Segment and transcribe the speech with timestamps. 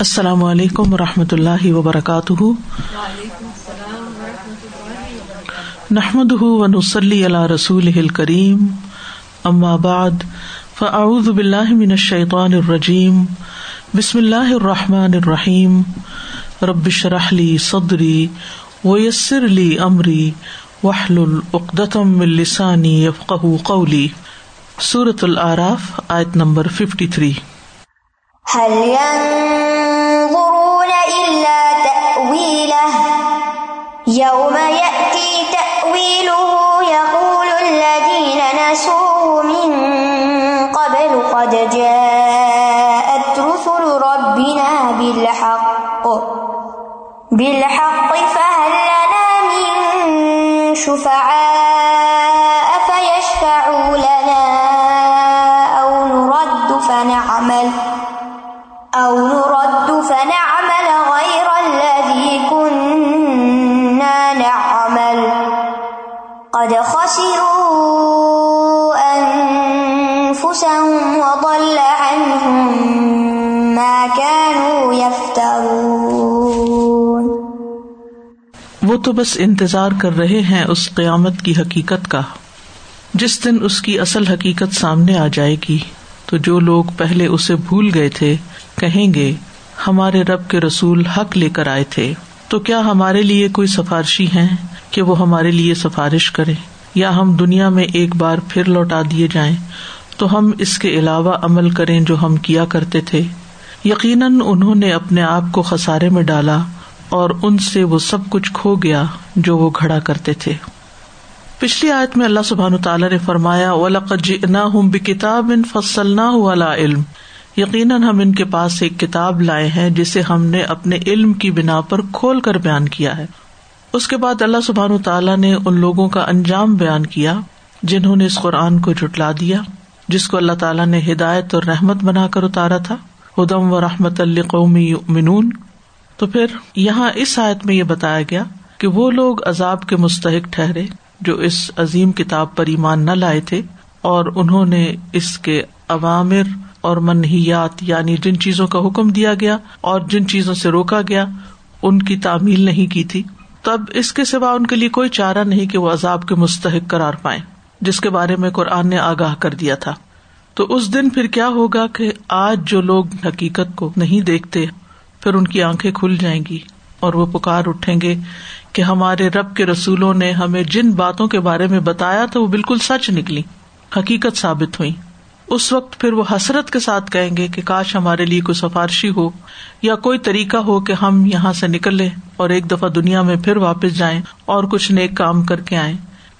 [0.00, 2.42] السلام علیکم و رحمۃ اللہ وبرکاتہ۔
[5.90, 8.66] نحمد ونسلی علیہ رسول کریم
[9.76, 10.10] بعد،
[10.78, 13.24] فاعوذ باللہ من الشیطان الرجیم۔
[13.94, 15.82] بسم اللہ الرحمٰن الرحیم۔
[16.62, 18.26] ربش رحلی صدری
[18.84, 20.30] ویسر علی عمری
[20.82, 23.32] وحل العقدم السانی یفق
[23.62, 24.08] قولی۔
[24.80, 27.32] صورت العراف، آیت نمبر ففٹی تھری
[28.48, 32.94] هل ينظرون إلا تأويله؟
[34.06, 39.72] يوم يأتي تأويله، يقول الذين نسوه من
[40.72, 46.06] قبل، قد جاءت رسل ربنا بالحق.
[47.32, 49.64] بالحق، فهل لنا من
[50.74, 54.44] شفعاء فيشفعوا لنا
[55.80, 57.70] أو نرد فنعمل.
[78.96, 82.20] وہ تو بس انتظار کر رہے ہیں اس قیامت کی حقیقت کا۔
[83.14, 85.78] جس دن اس کی اصل حقیقت سامنے آ جائے گی،
[86.26, 88.36] تو جو لوگ پہلے اسے بھول گئے تھے،
[88.80, 89.34] کہیں گے،
[89.86, 92.14] ہمارے رب کے رسول حق لے کر آئے تھے۔
[92.48, 94.56] تو کیا ہمارے لیے کوئی سفارشی ہیں
[94.90, 96.54] کہ وہ ہمارے لیے سفارش کرے؟
[96.94, 99.56] یا ہم دنیا میں ایک بار پھر لوٹا دیے جائیں،
[100.16, 103.22] تو ہم اس کے علاوہ عمل کریں جو ہم کیا کرتے تھے۔
[103.84, 106.62] یقیناً انہوں نے اپنے آپ کو خسارے میں ڈالا۔
[107.08, 109.04] اور ان سے وہ سب کچھ کھو گیا
[109.36, 110.52] جو وہ گھڑا کرتے تھے۔
[111.58, 117.02] پچھلی آیت میں اللہ سبحان تعالیٰ نے فرمایا ہوں کتاب ان فصل نہ علم۔
[117.56, 121.50] یقیناً ہم ان کے پاس ایک کتاب لائے ہیں جسے ہم نے اپنے علم کی
[121.50, 123.26] بنا پر کھول کر بیان کیا ہے۔
[123.92, 127.34] اس کے بعد اللہ سبحان تعالیٰ نے ان لوگوں کا انجام بیان کیا،
[127.82, 129.60] جنہوں نے اس قرآن کو جٹلا دیا،
[130.08, 132.96] جس کو اللہ تعالیٰ نے ہدایت اور رحمت بنا کر اتارا تھا۔
[133.38, 135.50] ہدم و رحمت اللہ قومی منون
[136.16, 136.46] تو پھر
[136.76, 138.42] یہاں اس آیت میں یہ بتایا گیا
[138.78, 140.86] کہ وہ لوگ عذاب کے مستحق ٹھہرے
[141.20, 143.62] جو اس عظیم کتاب پر ایمان نہ لائے تھے
[144.00, 146.42] اور انہوں نے اس کے عوامر
[146.80, 151.24] اور منحیات یعنی جن چیزوں کا حکم دیا گیا اور جن چیزوں سے روکا گیا،
[151.82, 153.22] ان کی تعمیل نہیں کی تھی۔
[153.62, 156.90] تب اس کے سوا ان کے لیے کوئی چارہ نہیں کہ وہ عذاب کے مستحق
[156.90, 157.38] کرار پائے
[157.80, 159.94] جس کے بارے میں قرآن نے آگاہ کر دیا تھا۔
[160.54, 164.66] تو اس دن پھر کیا ہوگا کہ آج جو لوگ حقیقت کو نہیں دیکھتے
[165.26, 166.58] پھر ان کی آنکھیں کھل جائیں گی
[167.00, 168.14] اور وہ پکار اٹھیں گے
[168.72, 172.46] کہ ہمارے رب کے رسولوں نے ہمیں جن باتوں کے بارے میں بتایا تھا وہ
[172.46, 173.42] بالکل سچ نکلی،
[173.96, 174.92] حقیقت ثابت ہوئی
[175.46, 179.10] اس وقت پھر وہ حسرت کے ساتھ کہیں گے کہ کاش ہمارے لیے کوئی سفارشی
[179.16, 179.30] ہو
[179.82, 183.56] یا کوئی طریقہ ہو کہ ہم یہاں سے نکلے اور ایک دفعہ دنیا میں پھر
[183.56, 185.96] واپس جائیں اور کچھ نیک کام کر کے آئیں۔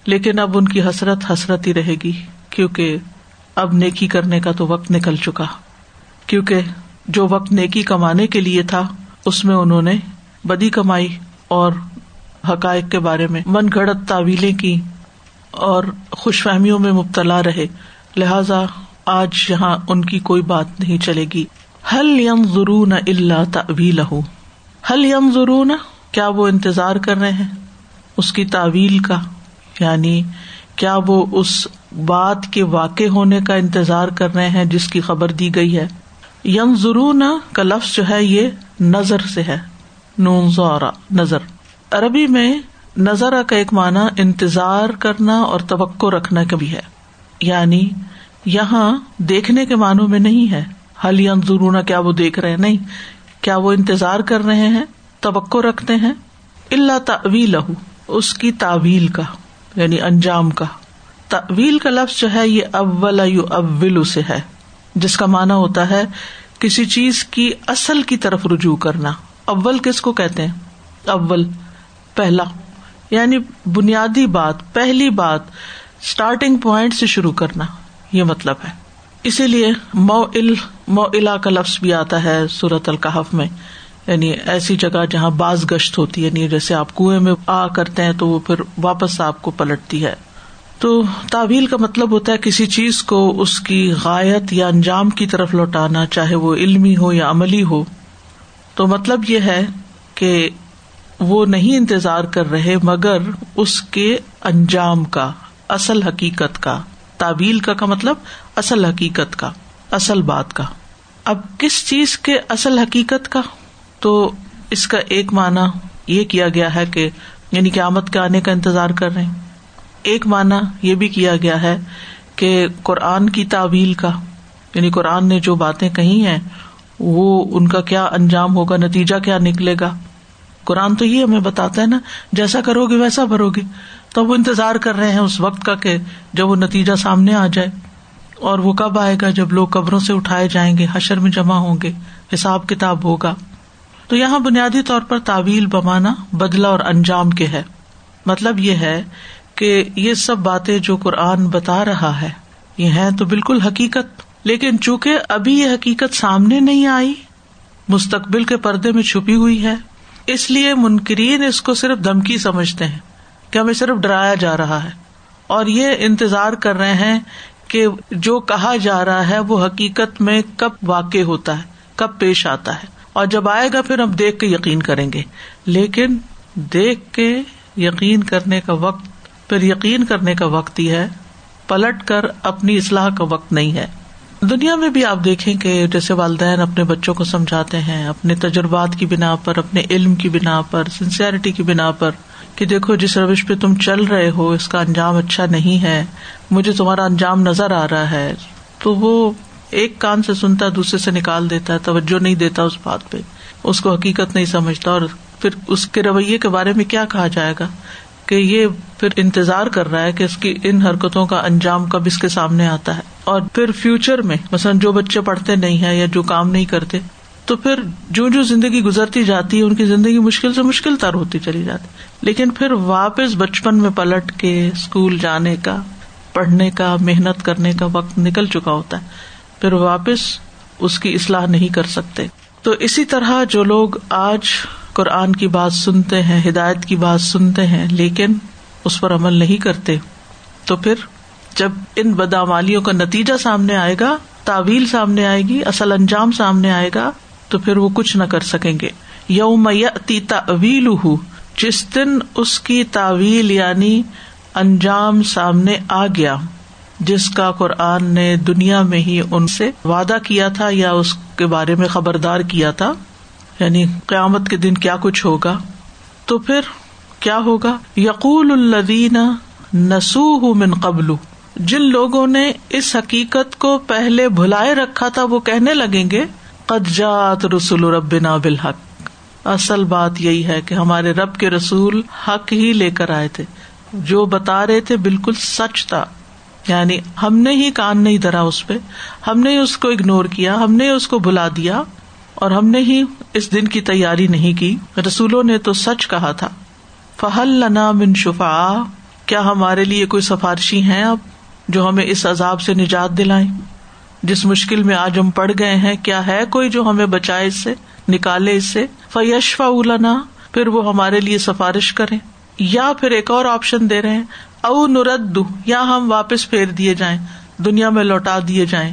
[0.06, 2.12] لیکن اب ان کی حسرت حسرت ہی رہے گی،
[2.50, 2.96] کیونکہ
[3.54, 5.44] اب نیکی کرنے کا تو وقت نکل چکا۔
[6.26, 6.60] کیونکہ
[7.08, 8.82] جو وقت نیکی کمانے کے لیے تھا،
[9.26, 9.92] اس میں انہوں نے
[10.44, 11.18] بدی کمائی
[11.48, 11.72] اور
[12.48, 14.80] حقائق کے بارے میں من گڑت تعویلیں کی
[15.50, 17.66] اور خوش فہمیوں میں مبتلا رہے۔
[18.16, 18.64] لہذا
[19.06, 21.44] آج یہاں ان کی کوئی بات نہیں چلے گی۔
[21.92, 24.00] حل یم ضرون اللہ تعویل
[24.90, 25.70] حل یم ضرون
[26.12, 27.48] کیا وہ انتظار کر رہے ہیں
[28.16, 29.20] اس کی تعویل کا؟
[29.80, 30.22] یعنی
[30.76, 31.66] کیا وہ اس
[32.06, 35.88] بات کے واقع ہونے کا انتظار کر رہے ہیں جس کی خبر دی گئی ہے؟
[36.48, 36.74] یم
[37.52, 38.48] کا لفظ جو ہے یہ
[38.80, 39.58] نظر سے ہے
[40.18, 41.38] نون زورا نظر۔
[41.90, 42.60] عربی میں
[42.96, 46.80] نظر کا ایک معنی انتظار کرنا اور توقع رکھنا کا بھی ہے۔
[47.40, 47.90] یعنی
[48.44, 50.64] یہاں دیکھنے کے معنوں میں نہیں ہے۔
[51.04, 52.76] حل ضرور کیا وہ دیکھ رہے نہیں۔
[53.40, 54.84] کیا وہ انتظار کر رہے ہیں؟
[55.20, 56.14] توقع رکھتے ہیں۔
[56.70, 57.56] اللہ تعویل
[58.08, 59.22] اس کی تعویل کا
[59.76, 60.64] یعنی انجام کا۔
[61.28, 63.20] تعویل کا لفظ جو ہے یہ اول
[63.50, 64.55] اول سے ہے۔
[64.96, 66.02] جس کا مانا ہوتا ہے
[66.58, 69.12] کسی چیز کی اصل کی طرف رجوع کرنا۔
[69.44, 70.54] اول کس کو کہتے ہیں؟
[71.06, 71.48] اول،
[72.14, 72.44] پہلا۔
[73.10, 75.40] یعنی بنیادی بات، پہلی بات
[76.02, 77.64] اسٹارٹنگ پوائنٹ سے شروع کرنا۔
[78.12, 78.70] یہ مطلب ہے۔
[79.22, 80.54] اسی لیے مو ال
[80.88, 83.46] مو الا کا لفظ بھی آتا ہے سورت القحف میں۔
[84.06, 88.04] یعنی ایسی جگہ جہاں باز گشت ہوتی ہے یعنی جیسے آپ کنویں میں آ کرتے
[88.04, 90.14] ہیں تو وہ پھر واپس آپ کو پلٹتی ہے۔
[90.78, 95.26] تو تعویل کا مطلب ہوتا ہے کسی چیز کو اس کی غایت یا انجام کی
[95.26, 97.84] طرف لوٹانا، چاہے وہ علمی ہو یا عملی ہو۔
[98.74, 99.66] تو مطلب یہ ہے
[100.14, 100.50] کہ
[101.20, 103.18] وہ نہیں انتظار کر رہے، مگر
[103.56, 105.32] اس کے انجام کا،
[105.68, 106.80] اصل حقیقت کا۔
[107.18, 108.16] تعویل کا کا مطلب
[108.56, 109.50] اصل حقیقت کا،
[109.90, 110.64] اصل بات کا۔
[111.24, 113.40] اب کس چیز کے اصل حقیقت کا؟
[114.00, 114.32] تو
[114.70, 117.10] اس کا ایک معنی یہ کیا گیا ہے کہ
[117.52, 119.45] یعنی قیامت کے آنے کا انتظار کر رہے ہیں۔
[120.06, 121.78] ایک معنی یہ بھی کیا گیا ہے
[122.36, 124.10] کہ قرآن کی تعویل کا
[124.74, 126.38] یعنی قرآن نے جو باتیں کہی ہیں،
[127.00, 129.96] وہ ان کا کیا انجام ہوگا، نتیجہ کیا نکلے گا؟
[130.64, 131.98] قرآن تو یہ ہمیں بتاتا ہے نا،
[132.32, 133.60] جیسا کرو گے ویسا بھرو گے۔
[134.14, 135.96] تو وہ انتظار کر رہے ہیں اس وقت کا کہ
[136.32, 137.68] جب وہ نتیجہ سامنے آ جائے۔
[138.40, 141.54] اور وہ کب آئے گا؟ جب لوگ قبروں سے اٹھائے جائیں گے، حشر میں جمع
[141.54, 141.92] ہوں گے،
[142.34, 143.34] حساب کتاب ہوگا۔
[144.08, 147.62] تو یہاں بنیادی طور پر تعویل بمانا بدلا اور انجام کے ہے۔
[148.26, 149.02] مطلب یہ ہے
[149.56, 152.30] کہ یہ سب باتیں جو قرآن بتا رہا ہے،
[152.76, 157.14] یہ ہے تو بالکل حقیقت۔ لیکن چونکہ ابھی یہ حقیقت سامنے نہیں آئی،
[157.88, 159.74] مستقبل کے پردے میں چھپی ہوئی ہے،
[160.26, 162.98] اس لیے منکرین اس کو صرف دھمکی سمجھتے ہیں
[163.50, 164.90] کہ ہمیں صرف ڈرایا جا رہا ہے۔
[165.46, 167.20] اور یہ انتظار کر رہے ہیں
[167.68, 171.62] کہ جو کہا جا رہا ہے وہ حقیقت میں کب واقع ہوتا ہے،
[171.96, 175.22] کب پیش آتا ہے۔ اور جب آئے گا پھر ہم دیکھ کے یقین کریں گے۔
[175.66, 176.18] لیکن
[176.54, 177.42] دیکھ کے
[177.76, 179.15] یقین کرنے کا وقت
[179.48, 181.08] پھر یقین کرنے کا وقت ہی ہے،
[181.66, 183.86] پلٹ کر اپنی اصلاح کا وقت نہیں ہے۔
[184.40, 188.88] دنیا میں بھی آپ دیکھیں کہ جیسے والدین اپنے بچوں کو سمجھاتے ہیں، اپنے تجربات
[188.98, 192.10] کی بنا پر، اپنے علم کی بنا پر سنسیئرٹی کی بنا پر
[192.56, 196.04] کہ دیکھو، جس روش پہ تم چل رہے ہو، اس کا انجام اچھا نہیں ہے،
[196.50, 198.34] مجھے تمہارا انجام نظر آ رہا ہے۔
[198.78, 199.32] تو وہ
[199.70, 203.10] ایک کان سے سنتا ہے دوسرے سے نکال دیتا ہے توجہ نہیں دیتا اس بات
[203.10, 203.16] پہ۔
[203.64, 205.02] اس کو حقیقت نہیں سمجھتا اور
[205.40, 207.68] پھر اس کے رویے کے بارے میں کیا کہا جائے گا؟
[208.26, 208.66] کہ یہ
[208.98, 212.28] پھر انتظار کر رہا ہے کہ اس کی ان حرکتوں کا انجام کب اس کے
[212.28, 216.22] سامنے آتا ہے۔ اور پھر فیوچر میں، مثلاً جو بچے پڑھتے نہیں ہے یا جو
[216.22, 216.98] کام نہیں کرتے،
[217.44, 217.80] تو پھر
[218.10, 221.62] جو جو زندگی گزرتی جاتی ہے، ان کی زندگی مشکل سے مشکل تر ہوتی چلی
[221.62, 221.88] جاتی۔
[222.22, 225.82] لیکن پھر واپس بچپن میں پلٹ کے اسکول جانے کا،
[226.32, 229.06] پڑھنے کا، محنت کرنے کا وقت نکل چکا ہوتا ہے۔
[229.60, 230.38] پھر واپس
[230.78, 232.26] اس کی اصلاح نہیں کر سکتے۔
[232.62, 234.40] تو اسی طرح جو لوگ آج
[234.96, 238.34] قرآن کی بات سنتے ہیں، ہدایت کی بات سنتے ہیں، لیکن
[238.84, 239.96] اس پر عمل نہیں کرتے۔
[240.64, 240.94] تو پھر
[241.56, 246.70] جب ان بدامالیوں کا نتیجہ سامنے آئے گا، تعویل سامنے آئے گی، اصل انجام سامنے
[246.70, 247.10] آئے گا،
[247.48, 248.88] تو پھر وہ کچھ نہ کر سکیں گے۔
[249.28, 249.70] یوم
[250.28, 250.88] تعویل
[251.56, 254.02] جس دن اس کی تعویل یعنی
[254.54, 256.36] انجام سامنے آ گیا،
[257.00, 261.46] جس کا قرآن نے دنیا میں ہی ان سے وعدہ کیا تھا یا اس کے
[261.46, 262.92] بارے میں خبردار کیا تھا۔
[263.60, 265.58] یعنی قیامت کے دن کیا کچھ ہوگا؟
[266.26, 266.60] تو پھر
[267.20, 269.16] کیا ہوگا؟ یقول الدین
[269.74, 271.14] نسو من قبل
[271.56, 276.24] جن لوگوں نے اس حقیقت کو پہلے بھلائے رکھا تھا، وہ کہنے لگیں گے
[276.66, 279.08] قدجات رسول رب نا بالحق۔
[279.44, 283.44] اصل بات یہی ہے کہ ہمارے رب کے رسول حق ہی لے کر آئے تھے۔
[283.92, 286.04] جو بتا رہے تھے بالکل سچ تھا۔
[286.68, 288.74] یعنی ہم نے ہی کان نہیں دھرا اس پہ،
[289.26, 291.82] ہم نے اس کو اگنور کیا، ہم نے اس کو بلا دیا،
[292.34, 293.02] اور ہم نے ہی
[293.36, 296.48] اس دن کی تیاری نہیں کی۔ رسولوں نے تو سچ کہا تھا
[297.20, 298.82] فہل لنا من شفا
[299.26, 301.18] کیا ہمارے لیے کوئی سفارشی ہیں اب
[301.68, 303.48] جو ہمیں اس عذاب سے نجات دلائیں؟
[304.22, 307.62] جس مشکل میں آج ہم پڑ گئے ہیں، کیا ہے کوئی جو ہمیں بچائے اس
[307.62, 307.74] سے،
[308.08, 310.22] نکالے اس سے؟ فیشفا اولانا
[310.52, 312.16] پھر وہ ہمارے لیے سفارش کرے
[312.58, 314.24] یا پھر ایک اور آپشن دے رہے ہیں،
[314.60, 317.18] او نرد، یا ہم واپس پھیر دیے جائیں،
[317.58, 318.92] دنیا میں لوٹا دیے جائیں۔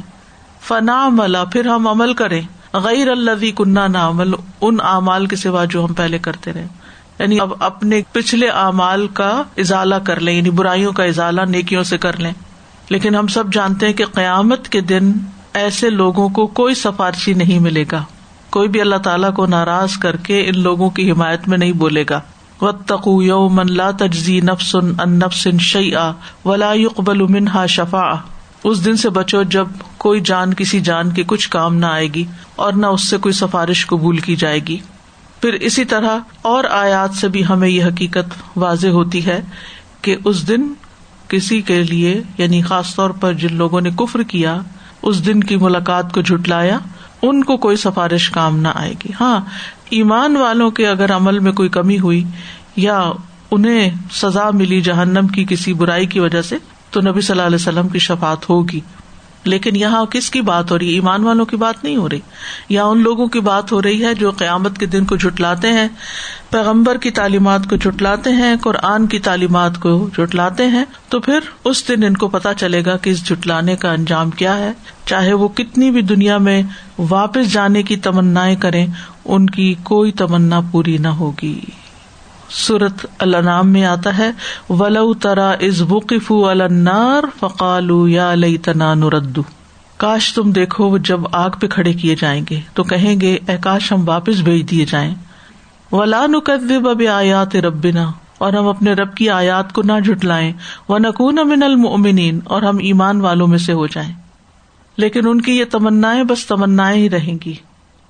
[0.60, 2.40] فنا ملا پھر ہم عمل کریں۔
[2.74, 3.98] غیر اللہ کنہ نہ
[4.60, 6.66] ان اعمال کے سوا جو ہم پہلے کرتے رہے۔
[7.18, 11.98] یعنی اب اپنے پچھلے اعمال کا ازالہ کر لیں یعنی برائیوں کا ازالہ نیکیوں سے
[11.98, 12.32] کر لیں۔
[12.88, 15.12] لیکن ہم سب جانتے ہیں کہ قیامت کے دن
[15.54, 18.02] ایسے لوگوں کو کوئی سفارشی نہیں ملے گا۔
[18.50, 22.04] کوئی بھی اللہ تعالیٰ کو ناراض کر کے ان لوگوں کی حمایت میں نہیں بولے
[22.10, 22.20] گا۔
[22.60, 25.90] و تقو یو لا تجزی نفسن ان نفسن شعی
[26.44, 26.72] ولا
[27.08, 28.33] منها شفا
[28.64, 29.66] اس دن سے بچو جب
[29.98, 32.24] کوئی جان کسی جان کے کچھ کام نہ آئے گی
[32.56, 34.78] اور نہ اس سے کوئی سفارش قبول کی جائے گی۔
[35.40, 39.40] پھر اسی طرح اور آیات سے بھی ہمیں یہ حقیقت واضح ہوتی ہے
[40.02, 40.72] کہ اس دن
[41.28, 44.58] کسی کے لیے یعنی خاص طور پر جن لوگوں نے کفر کیا،
[45.02, 46.78] اس دن کی ملاقات کو جٹلایا
[47.22, 49.40] ان کو کوئی سفارش کام نہ آئے گی۔ ہاں
[49.90, 52.24] ایمان والوں کے اگر عمل میں کوئی کمی ہوئی
[52.76, 53.10] یا
[53.50, 56.58] انہیں سزا ملی جہنم کی کسی برائی کی وجہ سے
[56.94, 58.80] تو نبی صلی اللہ علیہ وسلم کی شفات ہوگی۔
[59.44, 62.20] لیکن یہاں کس کی بات ہو رہی؟ ہے ایمان والوں کی بات نہیں ہو رہی۔
[62.68, 65.88] یا ان لوگوں کی بات ہو رہی ہے جو قیامت کے دن کو جٹلاتے ہیں،
[66.50, 71.88] پیغمبر کی تعلیمات کو جٹلاتے ہیں، قرآن کی تعلیمات کو جٹلاتے ہیں، تو پھر اس
[71.88, 74.72] دن ان کو پتا چلے گا کہ اس جٹلانے کا انجام کیا ہے۔
[75.06, 76.62] چاہے وہ کتنی بھی دنیا میں
[76.98, 78.86] واپس جانے کی تمنا کریں،
[79.24, 81.60] ان کی کوئی تمنا پوری نہ ہوگی۔
[82.54, 84.30] سورت اللہ میں آتا ہے،
[84.70, 89.42] ولو ترا از بقف النار فقالو یا لئی تنا نردو
[89.96, 93.56] کاش تم دیکھو وہ جب آگ پہ کھڑے کیے جائیں گے، تو کہیں گے، اے
[93.60, 95.14] کاش ہم واپس بھیج دیے جائیں۔
[95.92, 100.52] ولا نقدب اب آیات ربنا۔ اور ہم اپنے رب کی آیات کو نہ جٹلائیں
[100.88, 104.12] وہ نقون امن المنین اور ہم ایمان والوں میں سے ہو جائیں۔
[104.96, 107.54] لیکن ان کی یہ تمنا بس تمنا ہی رہیں گی۔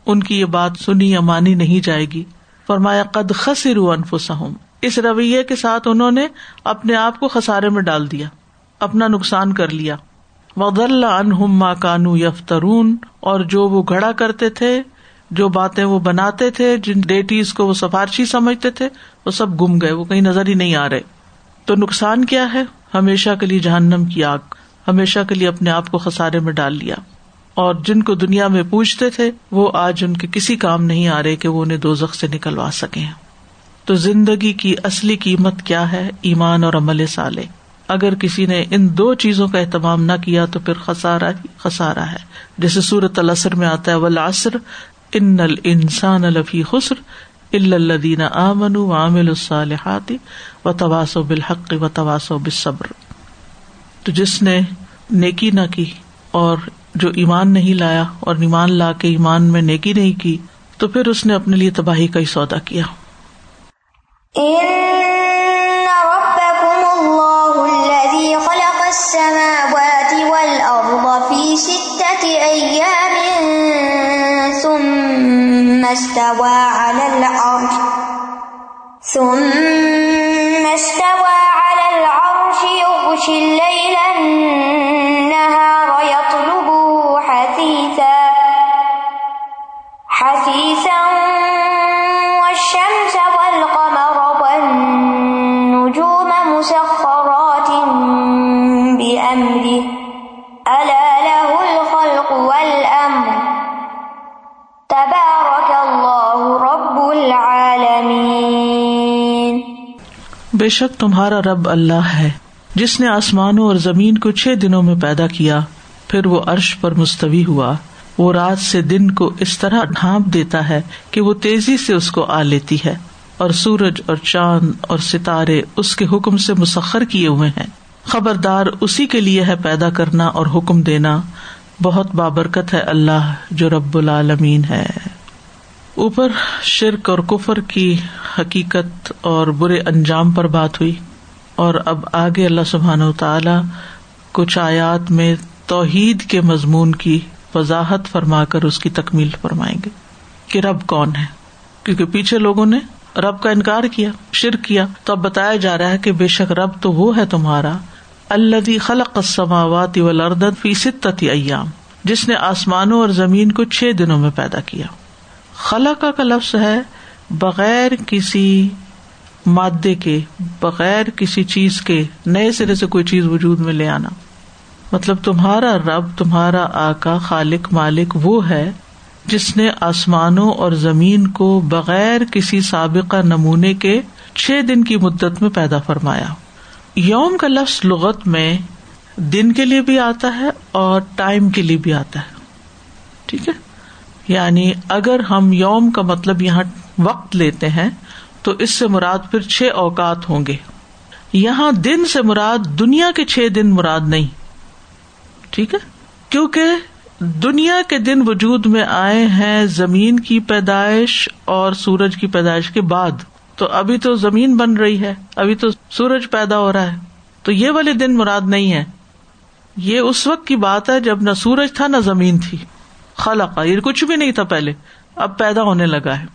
[0.07, 2.25] ان کی یہ بات سنی یا مانی نہیں جائے گی۔
[2.67, 4.53] فرمایا، قد خسر انفسہم۔
[4.83, 6.27] اس رویے کے ساتھ انہوں نے
[6.65, 8.29] اپنے آپ کو خسارے میں ڈال دیا،
[8.81, 9.97] اپنا نقصان کر لیا۔
[10.57, 14.83] وغ اللہ ما کانو یفترون اور جو وہ گھڑا کرتے تھے،
[15.31, 18.89] جو باتیں وہ بناتے تھے، جن ڈیٹیز کو وہ سفارشی سمجھتے تھے،
[19.27, 21.01] وہ سب گم گئے، وہ کہیں نظر ہی نہیں آ رہے۔
[21.65, 22.63] تو نقصان کیا ہے؟
[22.95, 24.39] ہمیشہ کے لیے جہنم کی آگ،
[24.89, 26.95] ہمیشہ کے لیے اپنے آپ کو خسارے میں ڈال لیا۔
[27.55, 31.23] اور جن کو دنیا میں پوچھتے تھے، وہ آج ان کے کسی کام نہیں آ
[31.23, 33.01] رہے کہ وہ انہیں دو سے نکلوا سکے
[33.85, 37.43] تو زندگی کی اصلی قیمت کیا ہے؟ ایمان اور عمل سالے
[37.89, 42.13] اگر کسی نے ان دو چیزوں کا اہتمام نہ کیا تو پھر خسارا ہی خسارا
[42.13, 42.17] ہے۔
[42.59, 44.57] جیسے سورت السر میں آتا ہے ولاسر
[45.13, 46.95] ان انسان الفی خسر
[47.53, 50.13] الدین آمن عامل الصالحات
[50.65, 52.87] و تواس و بالحق و تواس و بصبر
[54.03, 54.61] تو جس نے
[55.11, 55.91] نیکی نہ کی
[56.31, 56.57] اور
[56.95, 60.39] جو ایمان نہیں لایا اور ایمان لا کے ایمان میں نیکی نہیں کی،
[60.79, 62.85] تو پھر اس نے اپنے لیے تباہی کا ہی سودا کیا۔
[79.13, 83.74] ثم استوى على العرش يغشي الليل
[110.65, 112.31] بے شک تمہارا رب اللہ ہے۔
[112.75, 115.61] جس نے آسمانوں اور زمین کو چھ دنوں میں پیدا کیا،
[116.09, 117.75] پھر وہ عرش پر مستوی ہوا۔
[118.19, 120.81] وہ رات سے دن کو اس طرح ڈھانپ دیتا ہے
[121.11, 122.95] کہ وہ تیزی سے اس کو آ لیتی ہے۔
[123.37, 127.67] اور سورج اور چاند اور ستارے اس کے حکم سے مسخر کیے ہوئے ہیں۔
[128.05, 131.21] خبردار اسی کے لیے ہے پیدا کرنا اور حکم دینا۔
[131.83, 134.87] بہت بابرکت ہے اللہ جو رب العالمین ہے۔
[135.95, 136.29] اوپر
[136.63, 137.97] شرک اور کفر کی
[138.39, 140.95] حقیقت اور برے انجام پر بات ہوئی
[141.55, 143.61] اور اب آگے اللہ سبحان و تعالی
[144.33, 145.35] کچھ آیات میں
[145.67, 147.21] توحید کے مضمون کی
[147.55, 149.91] وضاحت فرما کر اس کی تکمیل فرمائیں گے
[150.47, 151.25] کہ رب کون ہے؟
[151.85, 152.79] کیونکہ پیچھے لوگوں نے
[153.17, 156.53] رب کا انکار کیا، شرک کیا۔ تو اب بتایا جا رہا ہے کہ بے شک
[156.53, 157.73] رب تو وہ ہے تمہارا
[158.29, 161.67] اللہ خلق السماوات والارض فی ستتی ایام،
[162.05, 164.87] جس نے آسمانوں اور زمین کو چھ دنوں میں پیدا کیا۔
[165.57, 166.81] خلق کا لفظ ہے
[167.31, 168.69] بغیر کسی
[169.47, 170.21] مادے کے،
[170.61, 174.09] بغیر کسی چیز کے، نئے سرے سے کوئی چیز وجود میں لے آنا۔
[174.93, 178.73] مطلب تمہارا رب، تمہارا آکا خالق، مالک وہ ہے
[179.27, 184.01] جس نے آسمانوں اور زمین کو بغیر کسی سابقہ نمونے کے
[184.35, 186.27] چھ دن کی مدت میں پیدا فرمایا۔
[186.97, 188.59] یوم کا لفظ لغت میں
[189.17, 192.35] دن کے لیے بھی آتا ہے اور ٹائم کے لیے بھی آتا ہے۔
[193.27, 193.74] ٹھیک ہے؟
[194.29, 196.63] یعنی اگر ہم یوم کا مطلب یہاں
[196.99, 197.91] وقت لیتے ہیں،
[198.43, 200.57] تو اس سے مراد پھر چھ اوقات ہوں گے۔
[201.33, 204.27] یہاں دن سے مراد دنیا کے چھ دن مراد نہیں۔
[205.51, 205.79] ٹھیک ہے؟
[206.29, 206.63] کیونکہ
[207.19, 212.81] دنیا کے دن وجود میں آئے ہیں زمین کی پیدائش اور سورج کی پیدائش کے
[212.81, 213.11] بعد۔
[213.57, 216.97] تو ابھی تو زمین بن رہی ہے، ابھی تو سورج پیدا ہو رہا ہے۔
[217.43, 218.85] تو یہ والے دن مراد نہیں ہے
[219.77, 222.59] یہ اس وقت کی بات ہے جب نہ سورج تھا نہ زمین تھی۔
[223.17, 224.73] خلق، یہ کچھ بھی نہیں تھا پہلے،
[225.17, 226.27] اب پیدا ہونے لگا ہے۔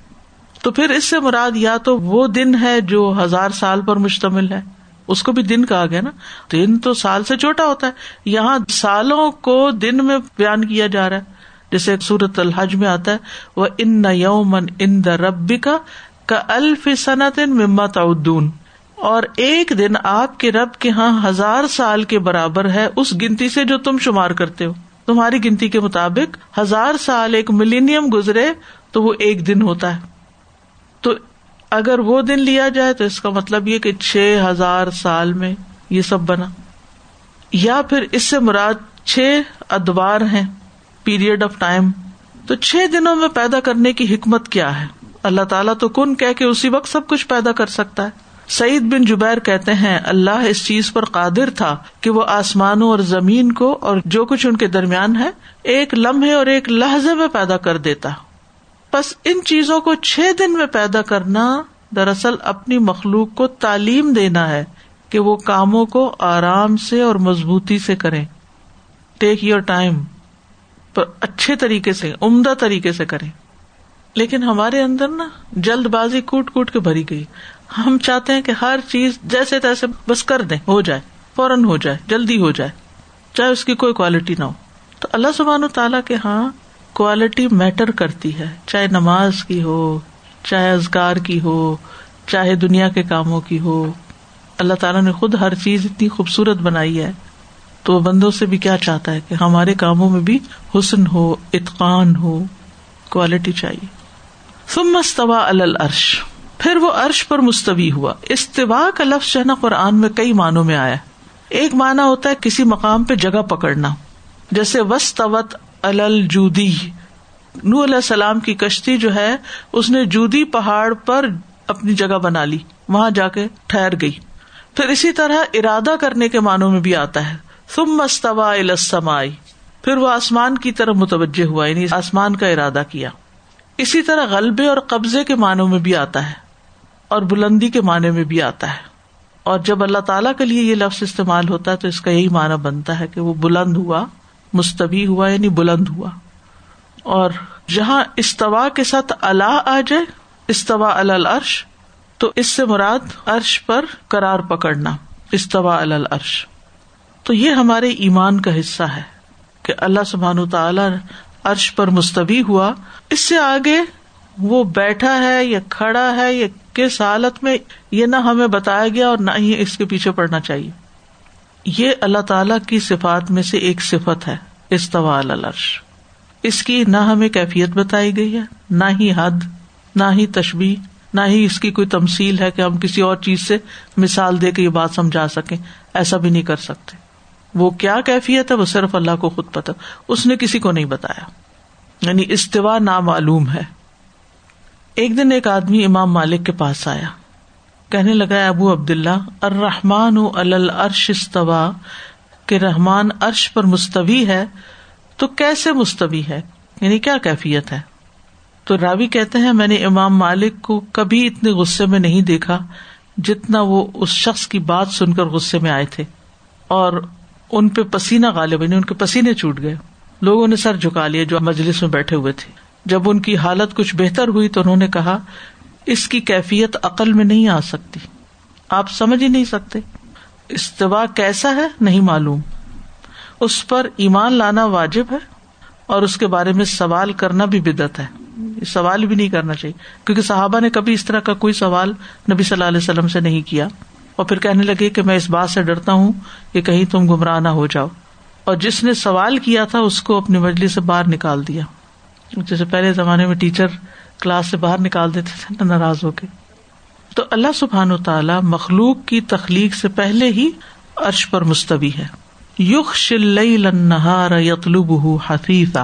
[0.61, 4.53] تو پھر اس سے مراد یا تو وہ دن ہے جو ہزار سال پر مشتمل
[4.53, 4.61] ہے،
[5.07, 6.09] اس کو بھی دن کہا گیا نا۔
[6.51, 7.91] دن تو سال سے چھوٹا ہوتا ہے،
[8.25, 11.21] یہاں سالوں کو دن میں بیان کیا جا رہا ہے۔
[11.71, 13.17] جیسے سورت الحج میں آتا ہے
[13.55, 15.77] وہ ان یومن ان دا ربی کا
[16.25, 18.51] کا الف صنعت مما تعدون۔
[18.95, 23.49] اور ایک دن آپ کے رب کے ہاں ہزار سال کے برابر ہے، اس گنتی
[23.49, 24.73] سے جو تم شمار کرتے ہو۔
[25.09, 28.53] تمہاری گنتی کے مطابق ہزار سال ایک ملینیم گزرے
[28.91, 30.01] تو وہ ایک دن ہوتا ہے۔
[31.01, 31.13] تو
[31.69, 35.55] اگر وہ دن لیا جائے تو اس کا مطلب یہ کہ چھ ہزار سال میں
[35.89, 36.45] یہ سب بنا۔
[37.51, 38.73] یا پھر اس سے مراد
[39.05, 40.47] چھ ادوار ہیں
[41.03, 41.91] پیریڈ آف ٹائم
[42.47, 44.87] تو چھ دنوں میں پیدا کرنے کی حکمت کیا ہے؟
[45.23, 49.05] اللہ تعالیٰ تو کن کہ اسی وقت سب کچھ پیدا کر سکتا ہے۔ سعید بن
[49.05, 53.77] جبیر کہتے ہیں، اللہ اس چیز پر قادر تھا کہ وہ آسمانوں اور زمین کو
[53.81, 55.29] اور جو کچھ ان کے درمیان ہے،
[55.63, 58.09] ایک لمحے اور ایک لہجے میں پیدا کر دیتا۔
[58.93, 61.61] بس ان چیزوں کو چھ دن میں پیدا کرنا
[61.95, 64.63] دراصل اپنی مخلوق کو تعلیم دینا ہے
[65.09, 68.25] کہ وہ کاموں کو آرام سے اور مضبوطی سے کریں۔
[69.17, 70.03] ٹیک یور ٹائم
[71.19, 73.29] اچھے طریقے سے، عمدہ طریقے سے کریں۔
[74.15, 77.23] لیکن ہمارے اندر نا، جلد بازی کوٹ کوٹ کے بھری گئی۔
[77.77, 80.99] ہم چاہتے ہیں کہ ہر چیز جیسے تیسے بس کر دیں، ہو جائے،
[81.35, 82.69] فوراً ہو جائے، جلدی ہو جائے،
[83.33, 84.51] چاہے اس کی کوئی کوالٹی نہ ہو۔
[84.99, 86.49] تو اللہ سبحان تعالیٰ کے ہاں
[86.93, 89.99] کوالٹی میٹر کرتی ہے، چاہے نماز کی ہو،
[90.43, 91.75] چاہے ازگار کی ہو،
[92.27, 93.91] چاہے دنیا کے کاموں کی ہو۔
[94.57, 97.11] اللہ تعالیٰ نے خود ہر چیز اتنی خوبصورت بنائی ہے،
[97.83, 100.39] تو وہ بندوں سے بھی کیا چاہتا ہے کہ ہمارے کاموں میں بھی
[100.75, 102.43] حسن ہو، اتقان ہو
[103.09, 103.85] کوالٹی چاہیے۔
[104.67, 106.23] ثم استوا الرش
[106.59, 110.33] پھر وہ عرش پر مستوی ہوا۔ استوا کا لفظ جو ہے نا قرآن میں کئی
[110.33, 110.95] معنوں میں آیا۔
[111.49, 113.89] ایک معنی ہوتا ہے کسی مقام پہ جگہ پکڑنا۔
[114.51, 116.73] جیسے وسطوت الجودی۔
[117.63, 119.35] نو علیہ السلام کی کشتی جو ہے،
[119.73, 121.25] اس نے جودی پہاڑ پر
[121.67, 122.57] اپنی جگہ بنا لی۔
[122.89, 124.11] وہاں جا کے ٹھہر گئی۔
[124.75, 127.37] پھر اسی طرح ارادہ کرنے کے معنوں میں بھی آتا ہے۔
[127.75, 129.31] تم مستوا السمائی
[129.81, 133.09] پھر وہ آسمان کی طرف متوجہ ہوا یعنی آسمان کا ارادہ کیا۔
[133.77, 136.48] اسی طرح غلبے اور قبضے کے معنوں میں بھی آتا ہے۔
[137.09, 138.89] اور بلندی کے معنی میں بھی آتا ہے۔
[139.43, 142.27] اور جب اللہ تعالیٰ کے لیے یہ لفظ استعمال ہوتا ہے تو اس کا یہی
[142.27, 144.05] معنی بنتا ہے کہ وہ بلند ہوا
[144.53, 146.09] مستبی ہوا یعنی بلند ہوا۔
[147.03, 147.31] اور
[147.69, 150.05] جہاں استوا کے ساتھ اللہ آ جائے،
[150.47, 151.65] استوا الرش
[152.17, 154.95] تو اس سے مراد عرش پر کرار پکڑنا،
[155.31, 156.47] استوا الرش
[157.23, 159.01] تو یہ ہمارے ایمان کا حصہ ہے
[159.63, 160.81] کہ اللہ سبحان تعالی
[161.43, 162.73] عرش پر مستوی ہوا۔
[163.09, 163.77] اس سے آگے
[164.39, 167.57] وہ بیٹھا ہے یا کھڑا ہے یا کس حالت میں،
[167.91, 170.71] یہ نہ ہمیں بتایا گیا اور نہ ہی اس کے پیچھے پڑنا چاہیے۔
[171.65, 174.37] یہ اللہ تعالی کی صفات میں سے ایک صفت ہے
[174.69, 175.81] استوا الرش
[176.43, 179.43] اس کی نہ ہمیں کیفیت بتائی گئی ہے، نہ ہی حد،
[179.95, 180.75] نہ ہی تشبی
[181.13, 183.57] نہ ہی اس کی کوئی تمسیل ہے کہ ہم کسی اور چیز سے
[183.97, 185.57] مثال دے کے یہ بات سمجھا سکیں۔
[185.93, 186.97] ایسا بھی نہیں کر سکتے۔
[187.55, 189.73] وہ کیا کیفیت ہے، وہ صرف اللہ کو خود پتا
[190.07, 191.23] اس نے کسی کو نہیں بتایا۔
[192.01, 193.78] یعنی استوا نامعلوم ہے۔
[194.99, 197.07] ایک دن ایک آدمی امام مالک کے پاس آیا۔
[197.89, 201.71] کہنے لگا ابو عبد اللہ ارحمان الرش استوا
[202.45, 204.45] کہ رحمان عرش پر مستوی ہے،
[205.17, 206.41] تو کیسے مستوی ہے؟
[206.81, 207.79] یعنی کیا کیفیت ہے؟
[208.63, 212.59] تو راوی کہتے ہیں، میں نے امام مالک کو کبھی اتنے غصے میں نہیں دیکھا
[213.17, 216.03] جتنا وہ اس شخص کی بات سن کر غصے میں آئے تھے۔
[216.67, 217.07] اور
[217.51, 219.75] ان پہ پسینہ غالب یعنی ان کے پسینے چھوٹ گئے۔
[220.21, 223.75] لوگوں نے سر جھکا لیا جو مجلس میں بیٹھے ہوئے تھے۔ جب ان کی حالت
[223.75, 225.17] کچھ بہتر ہوئی تو انہوں نے کہا،
[225.85, 227.99] اس کی کیفیت عقل میں نہیں آ سکتی۔
[228.69, 229.79] آپ سمجھ ہی نہیں سکتے۔
[230.49, 232.41] استوا کیسا ہے؟ نہیں معلوم۔
[233.39, 235.17] اس پر ایمان لانا واجب ہے
[235.85, 238.05] اور اس کے بارے میں سوال کرنا بھی بدت ہے۔
[238.65, 241.93] سوال بھی نہیں کرنا چاہیے۔ کیونکہ صحابہ نے کبھی اس طرح کا کوئی سوال
[242.31, 243.67] نبی صلی اللہ علیہ وسلم سے نہیں کیا۔
[244.15, 246.11] اور پھر کہنے لگے کہ میں اس بات سے ڈرتا ہوں
[246.53, 247.87] کہ کہیں تم گمراہ نہ ہو جاؤ۔
[248.43, 251.63] اور جس نے سوال کیا تھا، اس کو اپنی مجلی سے باہر نکال دیا۔
[252.37, 253.67] جیسے پہلے زمانے میں ٹیچر
[254.21, 256.27] کلاس سے باہر نکال دیتے تھے نا ناراض ہو کے۔
[257.15, 260.49] تو اللہ سبحان و تعالی مخلوق کی تخلیق سے پہلے ہی
[260.95, 262.07] عرش پر مستوی ہے۔
[262.57, 264.91] یوگ شلار یتلب
[265.27, 265.77] حفیظ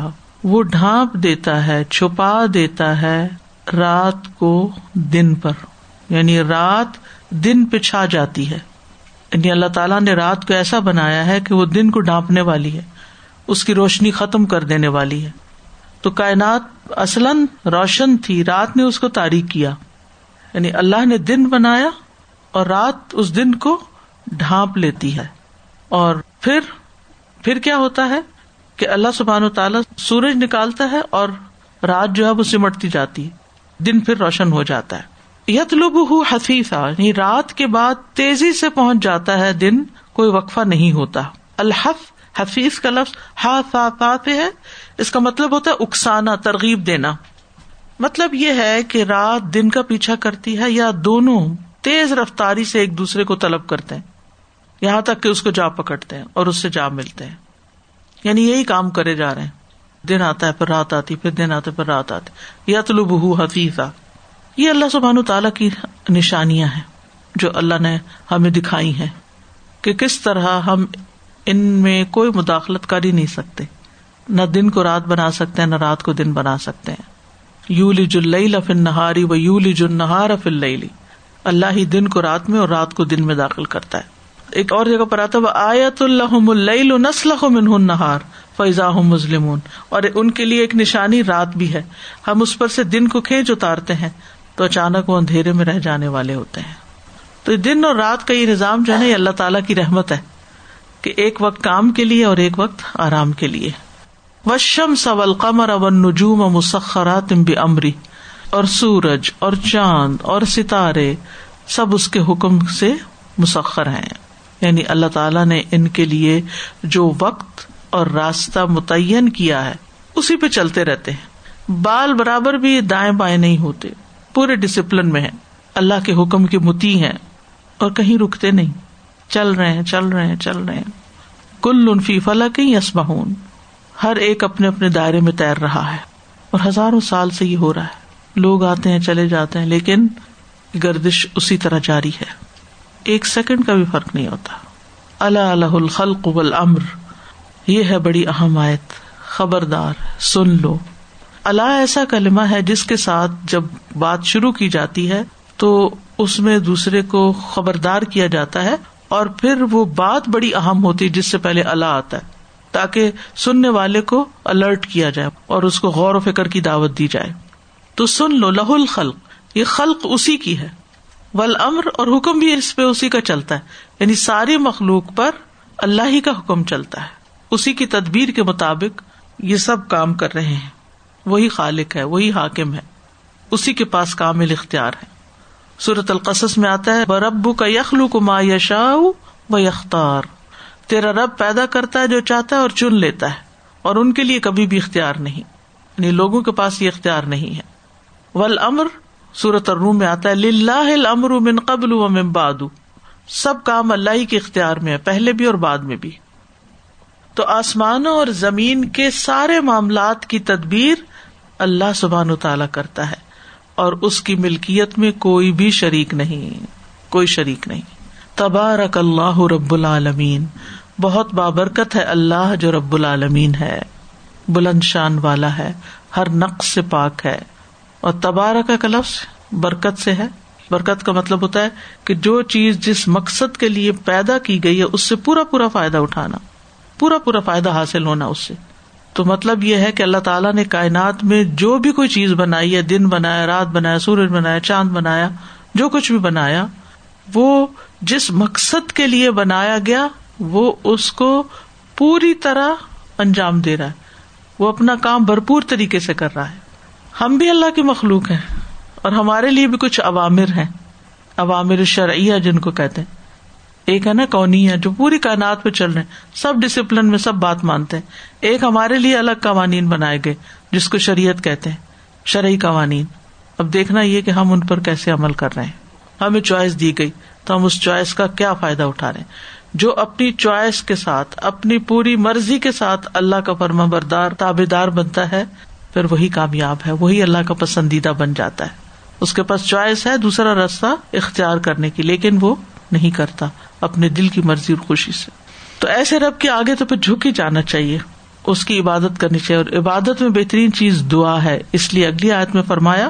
[0.44, 3.30] وہ ڈھانپ دیتا ہے، چھپا دیتا ہے
[3.78, 5.52] رات کو دن پر۔
[6.10, 6.88] یعنی رات
[7.30, 8.58] دن پہ چھا جاتی ہے۔
[9.34, 12.78] یعنی اللہ تعالیٰ نے رات کو ایسا بنایا ہے کہ وہ دن کو ڈانپنے والی
[12.78, 12.82] ہے،
[13.48, 15.32] اس کی روشنی ختم کر دینے والی ہے۔
[16.06, 19.74] تو کائنات اصلاً روشن تھی، رات نے اس کو تاریخ کیا۔
[20.54, 21.90] یعنی اللہ نے دن بنایا
[22.52, 23.84] اور رات اس دن کو
[24.28, 25.28] ڈھانپ لیتی ہے۔
[25.90, 26.60] اور پھر
[27.44, 28.22] پھر کیا ہوتا ہے
[28.76, 31.30] کہ اللہ سبحان و تعالیٰ سورج نکالتا ہے اور
[31.84, 33.38] رات جو ہے وہ سمٹتی جاتی ہے۔
[33.78, 35.04] دن پھر روشن ہو جاتا ہے۔
[35.48, 35.98] یتلب
[36.32, 41.22] حفیظہ یعنی رات کے بعد تیزی سے پہنچ جاتا ہے دن، کوئی وقفہ نہیں ہوتا۔
[41.58, 44.50] الحف حفیظ کا لفظ ہاتھ ہے۔
[44.98, 47.14] اس کا مطلب ہوتا ہے اکسانا، ترغیب دینا۔
[48.00, 52.80] مطلب یہ ہے کہ رات دن کا پیچھا کرتی ہے یا دونوں تیز رفتاری سے
[52.80, 54.02] ایک دوسرے کو طلب کرتے ہیں۔
[54.82, 57.36] یہاں تک کہ اس کو جا پکڑتے ہیں اور اس سے جا ملتے ہیں۔
[58.24, 59.50] یعنی یہی کام کرے جا رہے ہیں۔
[60.08, 63.92] دن آتا ہے پھر رات آتی، پھر دن آتے پھر رات آتی۔ یتلب حفیظہ
[64.58, 65.70] یہ اللہ سبحان تعالیٰ کی
[66.10, 66.82] نشانیاں ہیں
[67.36, 67.98] جو اللہ نے
[68.32, 69.08] ہمیں دکھائی ہیں
[69.82, 70.86] کہ کس طرح ہم
[71.46, 73.64] ان میں کوئی مداخلت کر ہی نہیں سکتے۔
[74.30, 77.16] نہ دن کو رات بنا سکتے ہیں، نہ رات کو دن بنا سکتے ہیں۔
[77.70, 80.64] یو لی جل فن نہاری و یو لی جل نہار فل
[81.44, 84.04] اللہ ہی دن کو رات میں اور رات کو دن میں داخل کرتا ہے۔
[84.52, 88.20] ایک اور جگہ پر آتا آیت الحم اللہ نسل من نہار
[88.58, 89.56] فیضا مسلم
[89.90, 91.82] اور ان کے لیے ایک نشانی رات بھی ہے۔
[92.28, 94.10] ہم اس پر سے دن کو کھینچ اتارتے ہیں
[94.56, 96.74] تو اچانک وہ اندھیرے میں رہ جانے والے ہوتے ہیں۔
[97.44, 100.12] تو دن اور رات کا یہ نظام جو ہے نا، یہ اللہ تعالیٰ کی رحمت
[100.12, 100.35] ہے۔
[101.06, 103.72] کہ ایک وقت کام کے لیے اور ایک وقت آرام کے لیے۔
[104.46, 107.92] وشم سول قمر اون نجوم مسخرات امری
[108.50, 111.16] اور سورج اور چاند اور ستارے
[111.68, 112.94] سب اس کے حکم سے
[113.38, 114.10] مسخر ہیں۔
[114.62, 116.42] یعنی اللہ تعالیٰ نے ان کے لیے
[116.84, 119.74] جو وقت اور راستہ متعین کیا ہے،
[120.16, 121.26] اسی پہ چلتے رہتے ہیں۔
[121.72, 123.90] بال برابر بھی دائیں بائیں نہیں ہوتے،
[124.34, 125.30] پورے ڈسپلن میں ہے
[125.76, 127.14] اللہ کے حکم کے متی ہیں
[127.78, 128.72] اور کہیں رکتے نہیں۔
[129.36, 130.92] چل رہے ہیں، چل رہے ہیں، چل رہے ہیں۔
[131.62, 133.34] کل انفی فلا کہیں یسماہون
[134.04, 135.98] ہر ایک اپنے اپنے دائرے میں تیر رہا ہے۔
[136.52, 140.08] اور ہزاروں سال سے یہ ہو رہا ہے۔ لوگ آتے ہیں، چلے جاتے ہیں، لیکن
[140.84, 142.26] گردش اسی طرح جاری ہے۔
[143.04, 144.54] ایک سیکنڈ کا بھی فرق نہیں ہوتا۔
[145.20, 146.80] اللہ اللہ الخلق والامر۔
[147.68, 150.78] یہ ہے بڑی اہم آیت۔ خبردار، سن لو۔
[151.44, 153.64] اللہ ایسا کلمہ ہے جس کے ساتھ جب
[154.00, 155.24] بات شروع کی جاتی ہے
[155.58, 158.76] تو اس میں دوسرے کو خبردار کیا جاتا ہے۔
[159.08, 162.22] اور پھر وہ بات بڑی اہم ہوتی جس سے پہلے اللہ آتا ہے،
[162.72, 166.98] تاکہ سننے والے کو الرٹ کیا جائے اور اس کو غور و فکر کی دعوت
[166.98, 167.34] دی جائے۔
[167.96, 169.16] تو سن لو لہ الخلق،
[169.56, 170.70] یہ خلق اسی کی ہے۔
[171.34, 173.60] ول امر اور حکم بھی اس پہ اسی کا چلتا ہے۔
[174.00, 175.32] یعنی ساری مخلوق پر
[175.78, 177.08] اللہ ہی کا حکم چلتا ہے۔
[177.52, 179.02] اسی کی تدبیر کے مطابق
[179.40, 180.70] یہ سب کام کر رہے ہیں۔
[181.26, 182.82] وہی خالق ہے، وہی حاکم ہے۔
[183.52, 185.15] اسی کے پاس کامل اختیار ہے۔
[185.80, 188.84] سورت القصص میں آتا ہے بربو کا یخلو کو ما یشا
[189.50, 190.24] و یختار
[190.88, 193.44] تیرا رب پیدا کرتا ہے جو چاہتا ہے اور چن لیتا ہے،
[193.82, 197.56] اور ان کے لیے کبھی بھی اختیار نہیں یعنی لوگوں کے پاس یہ اختیار نہیں
[197.56, 197.62] ہے۔
[198.36, 198.88] ول امر
[199.34, 202.62] سورت الروم میں آتا ہے لاہ امر من قبل و من باد
[203.34, 206.12] سب کام اللہ ہی کے اختیار میں ہے، پہلے بھی اور بعد میں بھی۔
[207.36, 211.04] تو آسمانوں اور زمین کے سارے معاملات کی تدبیر
[211.60, 213.24] اللہ سبحان و تعالی کرتا ہے۔
[213.76, 216.66] اور اس کی ملکیت میں کوئی بھی شریک نہیں،
[217.10, 217.82] کوئی شریک نہیں۔
[218.36, 220.46] تبارک اللہ رب العالمین،
[221.02, 223.80] بہت بابرکت ہے اللہ جو رب العالمین ہے۔
[224.48, 225.74] بلند شان والا ہے،
[226.18, 227.40] ہر نقص سے پاک ہے۔
[228.02, 229.14] اور تبارک کا لفظ
[229.52, 230.28] برکت سے ہے۔
[230.72, 231.70] برکت کا مطلب ہوتا ہے
[232.04, 235.68] کہ جو چیز جس مقصد کے لیے پیدا کی گئی ہے، اس سے پورا پورا
[235.68, 236.38] فائدہ اٹھانا۔
[237.00, 238.54] پورا پورا فائدہ حاصل ہونا اس سے۔
[239.16, 242.76] تو مطلب یہ ہے کہ اللہ تعالیٰ نے کائنات میں جو بھی کوئی چیز بنائی
[242.76, 245.30] ہے، دن بنایا، رات بنایا، سورج بنایا، چاند بنایا،
[245.76, 246.66] جو کچھ بھی بنایا،
[247.34, 247.68] وہ
[248.02, 250.08] جس مقصد کے لیے بنایا گیا،
[250.40, 251.44] وہ اس کو
[251.96, 252.70] پوری طرح
[253.18, 253.92] انجام دے رہا ہے۔
[254.60, 256.56] وہ اپنا کام بھرپور طریقے سے کر رہا ہے۔
[257.22, 258.42] ہم بھی اللہ کی مخلوق ہیں
[258.96, 260.70] اور ہمارے لیے بھی کچھ عوامر ہیں۔
[261.38, 263.15] عوامر شرعیہ جن کو کہتے ہیں۔
[263.86, 267.18] ایک ہے نا کونی ہے، جو پوری کائنات پہ چل رہے ہیں۔ سب ڈسپلن میں
[267.18, 268.04] سب بات مانتے ہیں۔
[268.40, 270.34] ایک ہمارے لیے الگ قوانین بنائے گئے،
[270.72, 271.78] جس کو شریعت کہتے ہیں،
[272.26, 273.06] شرعی قوانین۔
[273.58, 275.72] اب دیکھنا یہ کہ ہم ان پر کیسے عمل کر رہے ہیں۔
[276.22, 277.12] ہمیں چوائس دی گئی،
[277.46, 279.28] تو ہم اس چوائس کا کیا فائدہ اٹھا رہے ہیں؟
[279.74, 284.66] جو اپنی چوائس کے ساتھ، اپنی پوری مرضی کے ساتھ اللہ کا فرما بردار تابے
[284.66, 285.44] دار بنتا ہے،
[285.94, 288.70] پھر وہی کامیاب ہے، وہی اللہ کا پسندیدہ بن جاتا ہے۔
[289.22, 292.56] اس کے پاس چوائس ہے، دوسرا راستہ اختیار کرنے کی لیکن وہ
[292.92, 293.48] نہیں کرتا۔
[293.82, 295.32] اپنے دل کی مرضی اور خوشی سے۔
[295.80, 297.98] تو ایسے رب کے آگے تو پھر جھک ہی جانا چاہیے۔
[298.48, 302.32] اس کی عبادت کرنی چاہیے اور عبادت میں بہترین چیز دعا ہے۔ اس لیے اگلی
[302.32, 303.10] آیت میں فرمایا